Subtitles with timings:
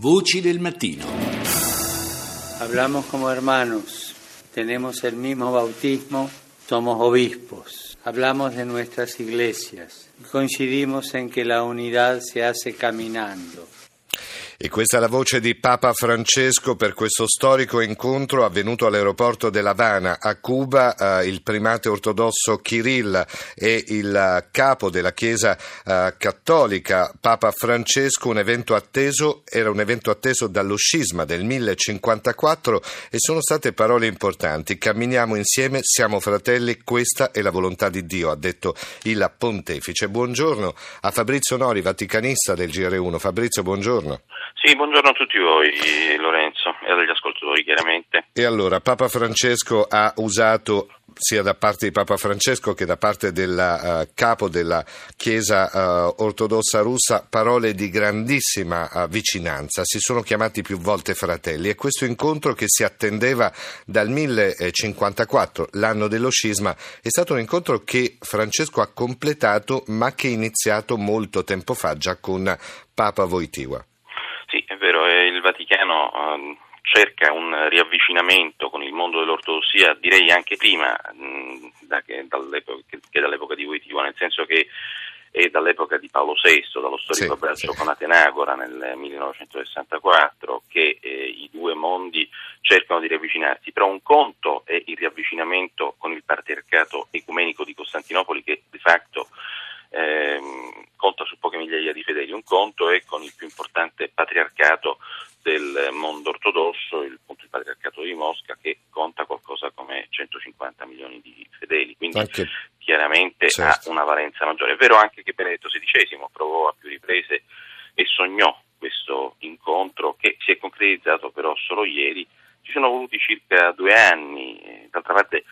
[0.00, 1.06] Voci del mattino.
[2.60, 4.14] Hablamos como hermanos,
[4.54, 6.30] tenemos el mismo bautismo,
[6.68, 7.98] somos obispos.
[8.04, 13.66] Hablamos de nuestras iglesias, coincidimos en que la unidad se hace caminando.
[14.60, 20.18] E questa è la voce di Papa Francesco per questo storico incontro avvenuto all'aeroporto dell'Havana
[20.18, 20.96] a Cuba.
[21.20, 23.24] Eh, il primate ortodosso Kirill
[23.54, 30.10] e il capo della Chiesa eh, cattolica Papa Francesco, un evento atteso, era un evento
[30.10, 34.76] atteso dallo scisma del 1054 e sono state parole importanti.
[34.76, 40.08] Camminiamo insieme, siamo fratelli, questa è la volontà di Dio, ha detto il pontefice.
[40.08, 43.18] Buongiorno a Fabrizio Nori, vaticanista del GR1.
[43.20, 44.22] Fabrizio, buongiorno.
[44.54, 45.70] Sì, buongiorno a tutti voi,
[46.18, 48.26] Lorenzo, e agli ascoltatori chiaramente.
[48.32, 50.88] E allora, Papa Francesco ha usato
[51.18, 54.84] sia da parte di Papa Francesco che da parte del uh, capo della
[55.16, 59.82] Chiesa uh, ortodossa russa parole di grandissima uh, vicinanza.
[59.84, 63.52] Si sono chiamati più volte fratelli e questo incontro che si attendeva
[63.84, 70.28] dal 1054, l'anno dello scisma, è stato un incontro che Francesco ha completato ma che
[70.28, 72.56] è iniziato molto tempo fa già con
[72.94, 73.84] Papa Wojtyła.
[74.46, 75.42] Sì, è vero, il
[76.12, 76.56] Uh,
[76.88, 82.98] cerca un riavvicinamento con il mondo dell'ortodossia, direi anche prima mh, da che, dall'epoca, che,
[83.10, 84.68] che, dall'epoca di Wojtyła, nel senso che
[85.30, 87.78] è dall'epoca di Paolo VI, dallo storico sì, abbraccio sì.
[87.78, 92.28] con Atenagora nel 1964, che eh, i due mondi
[92.62, 98.42] cercano di riavvicinarsi, però un conto è il riavvicinamento con il patriarcato ecumenico di Costantinopoli
[98.42, 99.28] che di fatto
[99.90, 104.98] ehm, conta su poche migliaia di fedeli, un conto è con il più importante patriarcato
[105.42, 111.20] del mondo ortodosso, il, appunto, il patriarcato di Mosca, che conta qualcosa come 150 milioni
[111.22, 112.46] di fedeli, quindi anche,
[112.78, 113.88] chiaramente certo.
[113.88, 114.72] ha una valenza maggiore.
[114.72, 117.44] È vero anche che Benedetto XVI provò a più riprese
[117.94, 122.26] e sognò questo incontro che si è concretizzato però solo ieri.
[122.62, 125.44] Ci sono voluti circa due anni, d'altra parte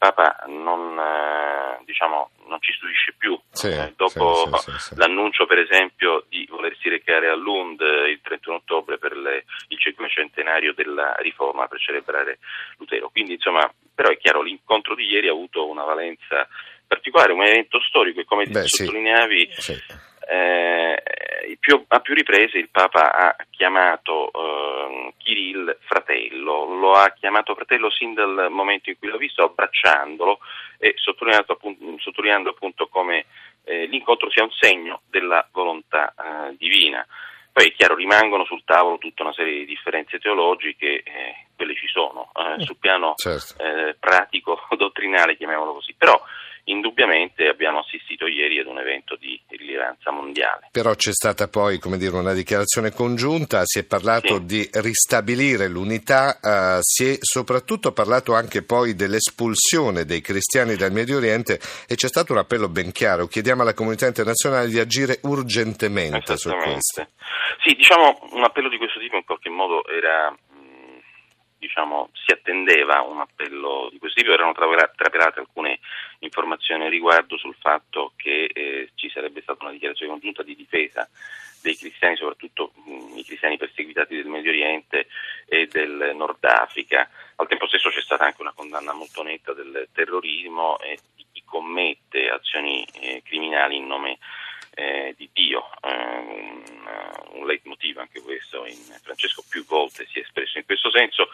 [0.00, 3.38] Papa non, eh, diciamo, non ci stupisce più.
[3.50, 8.56] Sì, eh, dopo sì, sì, l'annuncio, per esempio, di volersi recare a Lund il 31
[8.56, 12.38] ottobre per le, il cinquecentenario della riforma per celebrare
[12.78, 13.10] Lutero.
[13.10, 16.48] Quindi, insomma, però è chiaro, l'incontro di ieri ha avuto una valenza
[16.86, 19.50] particolare, un evento storico e come Beh, sottolineavi
[20.30, 21.02] eh,
[21.58, 27.90] più, a più riprese il Papa ha chiamato eh, Kirill fratello, lo ha chiamato fratello
[27.90, 30.38] sin dal momento in cui l'ho visto, abbracciandolo
[30.78, 30.94] e
[31.46, 33.26] appunto, sottolineando appunto come
[33.64, 37.04] eh, l'incontro sia un segno della volontà eh, divina.
[37.52, 41.88] Poi è chiaro, rimangono sul tavolo tutta una serie di differenze teologiche, eh, quelle ci
[41.88, 43.56] sono, eh, sul piano certo.
[43.98, 46.20] pratico, dottrinale, chiamiamolo così, però
[46.64, 50.68] indubbiamente abbiamo assistito ieri ad un evento di rilevanza mondiale.
[50.70, 54.44] Però c'è stata poi come dire, una dichiarazione congiunta, si è parlato sì.
[54.44, 61.16] di ristabilire l'unità, uh, si è soprattutto parlato anche poi dell'espulsione dei cristiani dal Medio
[61.16, 66.36] Oriente e c'è stato un appello ben chiaro, chiediamo alla comunità internazionale di agire urgentemente
[66.36, 67.08] su questo.
[67.62, 70.34] Sì, diciamo un appello di questo tipo in qualche modo era
[71.60, 75.78] diciamo, si attendeva un appello di questo tipo, erano trapelate alcune
[76.20, 81.08] informazioni riguardo sul fatto che eh, ci sarebbe stata una dichiarazione congiunta di difesa
[81.60, 85.08] dei cristiani, soprattutto mh, i cristiani perseguitati del Medio Oriente
[85.46, 87.08] e del Nord Africa.
[87.36, 91.42] Al tempo stesso c'è stata anche una condanna molto netta del terrorismo e di chi
[91.44, 94.18] commette azioni eh, criminali in nome
[94.80, 96.62] eh, di Dio, eh, un,
[97.32, 101.28] un leitmotiv anche questo, in, Francesco più volte si è espresso in questo senso,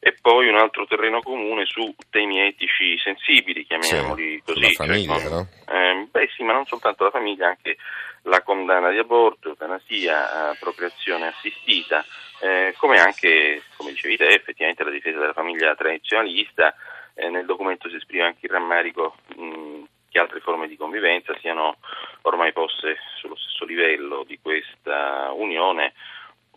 [0.00, 4.60] e poi un altro terreno comune su temi etici sensibili, chiamiamoli sì, così.
[4.60, 5.48] La cioè famiglia, cioè, no?
[5.68, 7.76] Eh, beh sì, ma non soltanto la famiglia, anche
[8.22, 12.04] la condanna di aborto, eutanasia, procreazione assistita,
[12.40, 16.74] eh, come anche, come dicevi te, effettivamente la difesa della famiglia tradizionalista,
[17.14, 19.82] eh, nel documento si esprime anche il rammarico mh,
[20.16, 21.76] che altre forme di convivenza siano
[22.22, 25.92] ormai poste sullo stesso livello di questa unione.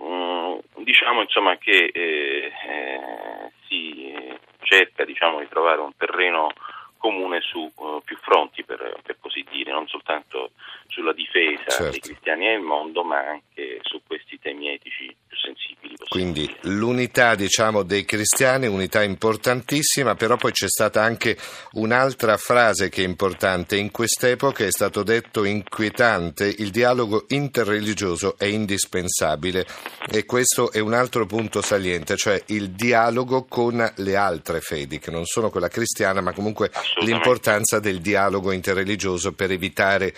[0.01, 4.15] Mm, diciamo insomma che eh, eh, si
[4.61, 6.53] cerca diciamo, di trovare un terreno
[6.97, 10.51] comune su uh, più fronti per, per, così dire, non soltanto
[10.87, 11.91] sulla difesa certo.
[11.91, 15.95] dei cristiani nel mondo, ma anche su questi temi etici più sensibili.
[16.09, 21.37] Quindi l'unità diciamo, dei cristiani, unità importantissima, però poi c'è stata anche
[21.73, 23.77] un'altra frase che è importante.
[23.77, 29.67] In quest'epoca è stato detto inquietante, il dialogo interreligioso è indispensabile
[30.09, 35.11] e questo è un altro punto saliente, cioè il dialogo con le altre fedi, che
[35.11, 36.71] non sono quella cristiana, ma comunque
[37.01, 40.15] l'importanza del dialogo interreligioso per evitare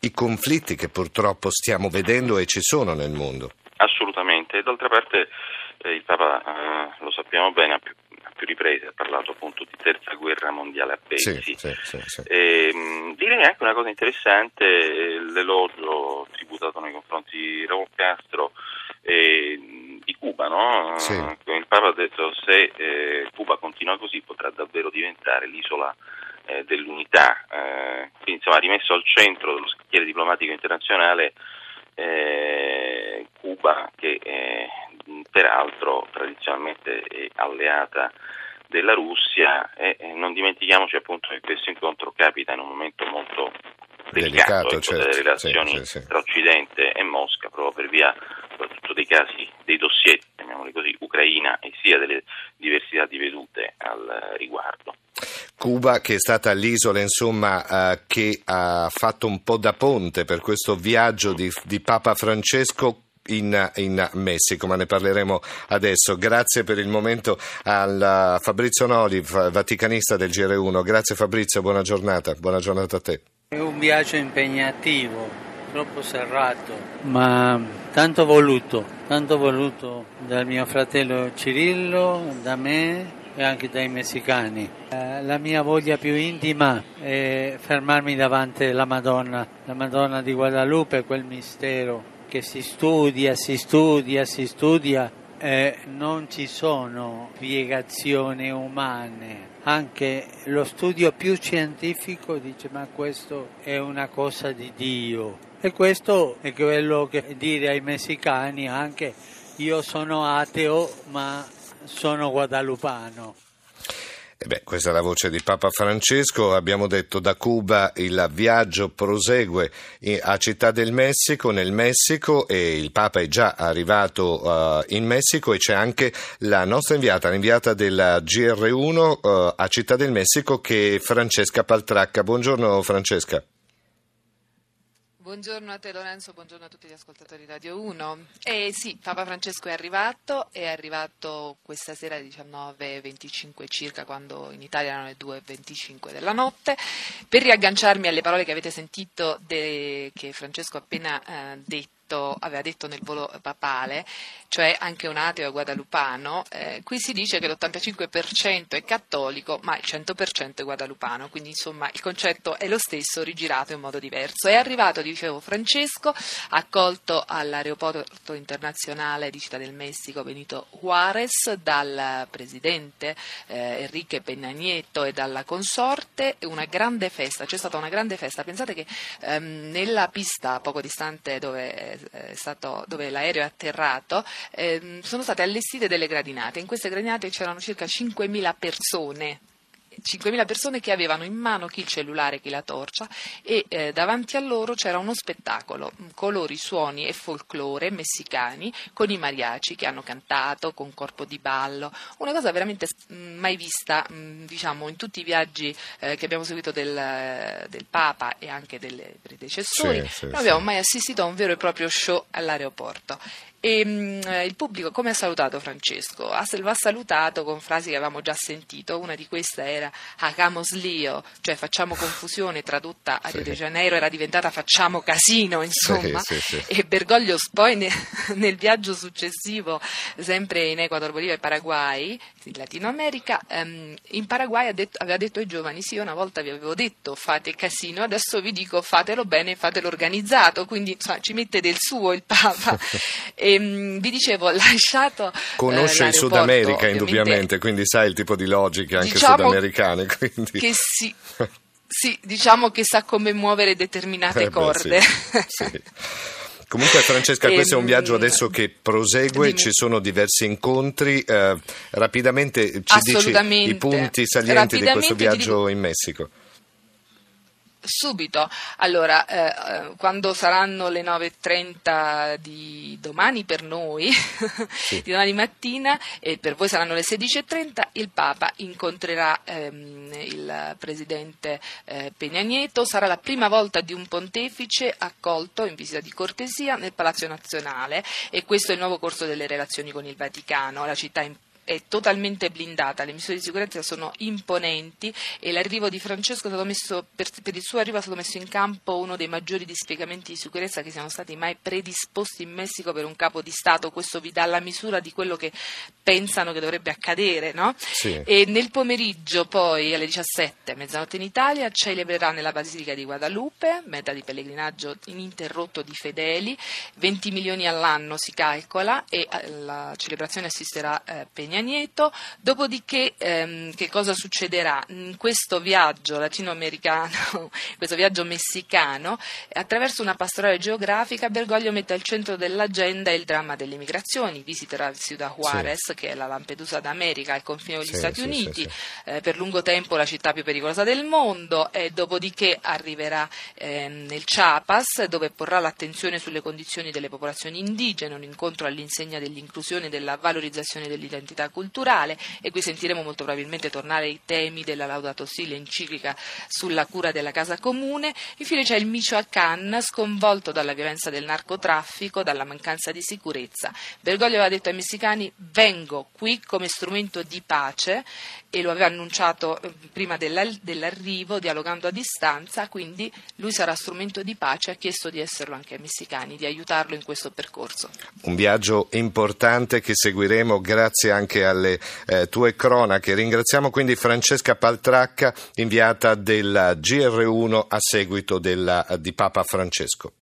[0.00, 3.52] i conflitti che purtroppo stiamo vedendo e ci sono nel mondo.
[3.76, 4.11] Assolutamente,
[4.62, 5.28] e d'altra parte
[5.78, 7.92] eh, il Papa, eh, lo sappiamo bene, ha più,
[8.22, 11.40] a più, riprese ha parlato appunto di terza guerra mondiale a pezzi.
[11.42, 17.36] Sì, sì, sì, e, mh, direi anche una cosa interessante, eh, l'elogio tributato nei confronti
[17.36, 18.52] di Raul Castro
[19.02, 19.58] eh,
[20.02, 20.94] di Cuba, no?
[20.96, 25.94] Il Papa ha detto se eh, Cuba continua così potrà davvero diventare l'isola
[26.46, 31.32] eh, dell'unità, eh, quindi insomma rimesso al centro dello scacchiere diplomatico internazionale
[31.94, 34.68] eh, Cuba che eh,
[35.30, 38.10] peraltro tradizionalmente è alleata
[38.68, 43.52] della Russia e non dimentichiamoci appunto che questo incontro capita in un momento molto
[44.10, 46.06] delicato, delicato ecco, certo, delle relazioni sì, sì, sì.
[46.06, 48.14] tra Occidente e Mosca proprio per via
[48.50, 52.22] soprattutto dei casi, dei dossier, chiamiamoli così, Ucraina e sia delle
[52.56, 54.94] diversità di vedute al riguardo.
[55.62, 60.40] Cuba che è stata l'isola insomma, eh, che ha fatto un po' da ponte per
[60.40, 66.16] questo viaggio di, di Papa Francesco in, in, Messico, ma ne parleremo adesso.
[66.16, 70.82] Grazie per il momento al Fabrizio Noli, vaticanista del GR1.
[70.82, 73.20] Grazie Fabrizio, buona giornata, buona giornata a te.
[73.46, 75.28] È un viaggio impegnativo,
[75.70, 77.60] troppo serrato, ma
[77.92, 84.68] tanto voluto, tanto voluto dal mio fratello Cirillo, da me e anche dai messicani.
[84.88, 91.04] Eh, la mia voglia più intima è fermarmi davanti alla Madonna, la Madonna di Guadalupe,
[91.04, 99.50] quel mistero che si studia, si studia, si studia e non ci sono spiegazioni umane.
[99.64, 105.38] Anche lo studio più scientifico dice ma questo è una cosa di Dio.
[105.60, 109.12] E questo è quello che dire ai messicani anche
[109.56, 111.44] io sono ateo ma
[111.84, 113.34] sono guadalupano.
[114.42, 116.52] Eh beh, questa è la voce di Papa Francesco.
[116.52, 119.70] Abbiamo detto da Cuba il viaggio prosegue
[120.20, 125.52] a Città del Messico, nel Messico, e il Papa è già arrivato uh, in Messico
[125.52, 130.96] e c'è anche la nostra inviata, l'inviata della GR1 uh, a Città del Messico che
[130.96, 132.24] è Francesca Paltracca.
[132.24, 133.44] Buongiorno Francesca.
[135.22, 138.26] Buongiorno a te Lorenzo, buongiorno a tutti gli ascoltatori di Radio 1.
[138.42, 144.62] Eh sì, Papa Francesco è arrivato, è arrivato questa sera alle 19.25 circa, quando in
[144.62, 146.76] Italia erano le 2.25 della notte.
[147.28, 152.36] Per riagganciarmi alle parole che avete sentito de, che Francesco ha appena eh, detto, detto,
[152.38, 154.04] aveva detto nel volo papale,
[154.48, 159.82] cioè anche un ateo guadalupano, eh, qui si dice che l'85% è cattolico ma il
[159.84, 164.48] 100% è guadalupano, quindi insomma il concetto è lo stesso, rigirato in modo diverso.
[164.48, 166.14] È arrivato, dicevo, Francesco,
[166.50, 173.16] accolto all'aeroporto internazionale di Città del Messico Benito Juarez dal presidente
[173.46, 178.44] eh, Enrique Peña Nieto e dalla consorte, una grande festa, c'è stata una grande festa,
[178.44, 178.86] pensate che
[179.20, 182.01] ehm, nella pista poco distante dove
[182.34, 186.60] stato, dove l'aereo è atterrato, eh, sono state allestite delle gradinate.
[186.60, 189.40] In queste gradinate c'erano circa 5.000 persone
[190.00, 193.08] 5.000 persone che avevano in mano chi il cellulare, chi la torcia
[193.42, 199.10] e eh, davanti a loro c'era uno spettacolo, mm, colori, suoni e folklore messicani con
[199.10, 204.06] i mariachi che hanno cantato con corpo di ballo, una cosa veramente mm, mai vista
[204.08, 208.48] mh, mm, diciamo, in tutti i viaggi eh, che abbiamo seguito del, del, Papa e
[208.48, 208.90] anche dei
[209.20, 210.64] predecessori, sì, sì, non abbiamo sì.
[210.64, 213.18] mai assistito a un vero e proprio show all'aeroporto.
[213.64, 216.28] E, mh, eh, il pubblico come ha salutato Francesco?
[216.28, 220.72] Ha, lo ha salutato con frasi che avevamo già sentito, una di queste era hagamos
[220.72, 223.36] lío, cioè facciamo confusione, tradotta a sì.
[223.36, 226.18] Rio de Janeiro era diventata facciamo casino, insomma.
[226.18, 227.88] Sì, sì, e Bergoglio poi ne,
[228.34, 229.80] nel viaggio successivo,
[230.18, 235.38] sempre in Ecuador, Bolivia e Paraguay, in Latino America, ehm, in Paraguay detto, aveva detto
[235.38, 239.54] ai giovani, sì, una volta vi avevo detto fate casino, adesso vi dico fatelo bene,
[239.54, 242.76] fatelo organizzato, quindi insomma, ci mette del suo il Papa.
[243.36, 245.32] e, Ehm, vi dicevo, lasciato.
[245.56, 250.06] Conosce eh, il Sud America indubbiamente, quindi sai il tipo di logiche anche diciamo sudamericane.
[250.18, 250.58] Quindi.
[250.58, 251.14] Che sì.
[251.94, 255.00] Sì, diciamo che sa come muovere determinate eh beh, corde.
[255.02, 255.82] Sì, sì.
[256.72, 259.58] Comunque Francesca, questo è un viaggio adesso che prosegue, dimmi.
[259.58, 261.54] ci sono diversi incontri, eh,
[261.90, 263.28] rapidamente ci dici
[263.68, 266.30] i punti salienti di questo viaggio dico, in Messico.
[267.84, 274.12] Subito, allora, eh, eh quando saranno le 9.30 di domani per noi,
[274.70, 275.02] sì.
[275.02, 281.60] di domani mattina, e per voi saranno le 16.30, il Papa incontrerà ehm, il presidente
[281.84, 286.76] eh, Peña Nieto, sarà la prima volta di un pontefice accolto in visita di cortesia
[286.76, 290.94] nel Palazzo Nazionale e questo è il nuovo corso delle relazioni con il Vaticano, la
[290.94, 296.48] città importante è totalmente blindata, le misure di sicurezza sono imponenti e l'arrivo di Francesco
[296.64, 300.32] messo, per, per, il suo arrivo è stato messo in campo uno dei maggiori dispiegamenti
[300.32, 303.90] di sicurezza che siano stati mai predisposti in Messico per un capo di Stato.
[303.90, 305.52] Questo vi dà la misura di quello che
[306.02, 307.52] pensano che dovrebbe accadere.
[307.52, 307.74] No?
[307.76, 308.20] Sì.
[308.24, 314.12] E nel pomeriggio poi alle 17, mezzanotte in Italia, celebrerà nella Basilica di Guadalupe, meta
[314.12, 316.56] di pellegrinaggio ininterrotto di fedeli,
[316.96, 322.12] 20 milioni all'anno si calcola e alla celebrazione assisterà eh, Peña Nieto.
[322.40, 324.82] Dopodiché ehm, che cosa succederà?
[324.88, 329.18] In questo viaggio latinoamericano, questo viaggio messicano,
[329.52, 335.34] attraverso una pastorale geografica Bergoglio mette al centro dell'agenda il dramma delle migrazioni, visiterà Ciudad
[335.34, 335.94] Juarez, sì.
[335.94, 338.68] che è la Lampedusa d'America, al confine con gli sì, Stati sì, Uniti,
[339.04, 344.24] eh, per lungo tempo la città più pericolosa del mondo, e dopodiché arriverà eh, nel
[344.24, 350.16] Chiapas, dove porrà l'attenzione sulle condizioni delle popolazioni indigene, un incontro all'insegna dell'inclusione e della
[350.16, 356.16] valorizzazione dell'identità culturale, e qui sentiremo molto probabilmente tornare i temi della Laudato Si, l'enciclica
[356.48, 358.14] sulla cura della casa comune.
[358.38, 363.72] Infine c'è il Michoacán, sconvolto dalla violenza del narcotraffico, dalla mancanza di sicurezza.
[364.00, 368.04] Bergoglio aveva detto ai messicani vengo qui come strumento di pace
[368.54, 374.34] e lo aveva annunciato eh, prima dell'arrivo, dialogando a distanza, quindi lui sarà strumento di
[374.34, 377.88] pace, ha chiesto di esserlo anche ai messicani, di aiutarlo in questo percorso.
[378.24, 383.14] Un viaggio importante che seguiremo grazie anche alle eh, tue cronache.
[383.14, 390.10] Ringraziamo quindi Francesca Paltracca, inviata del GR1 a seguito della, di Papa Francesco.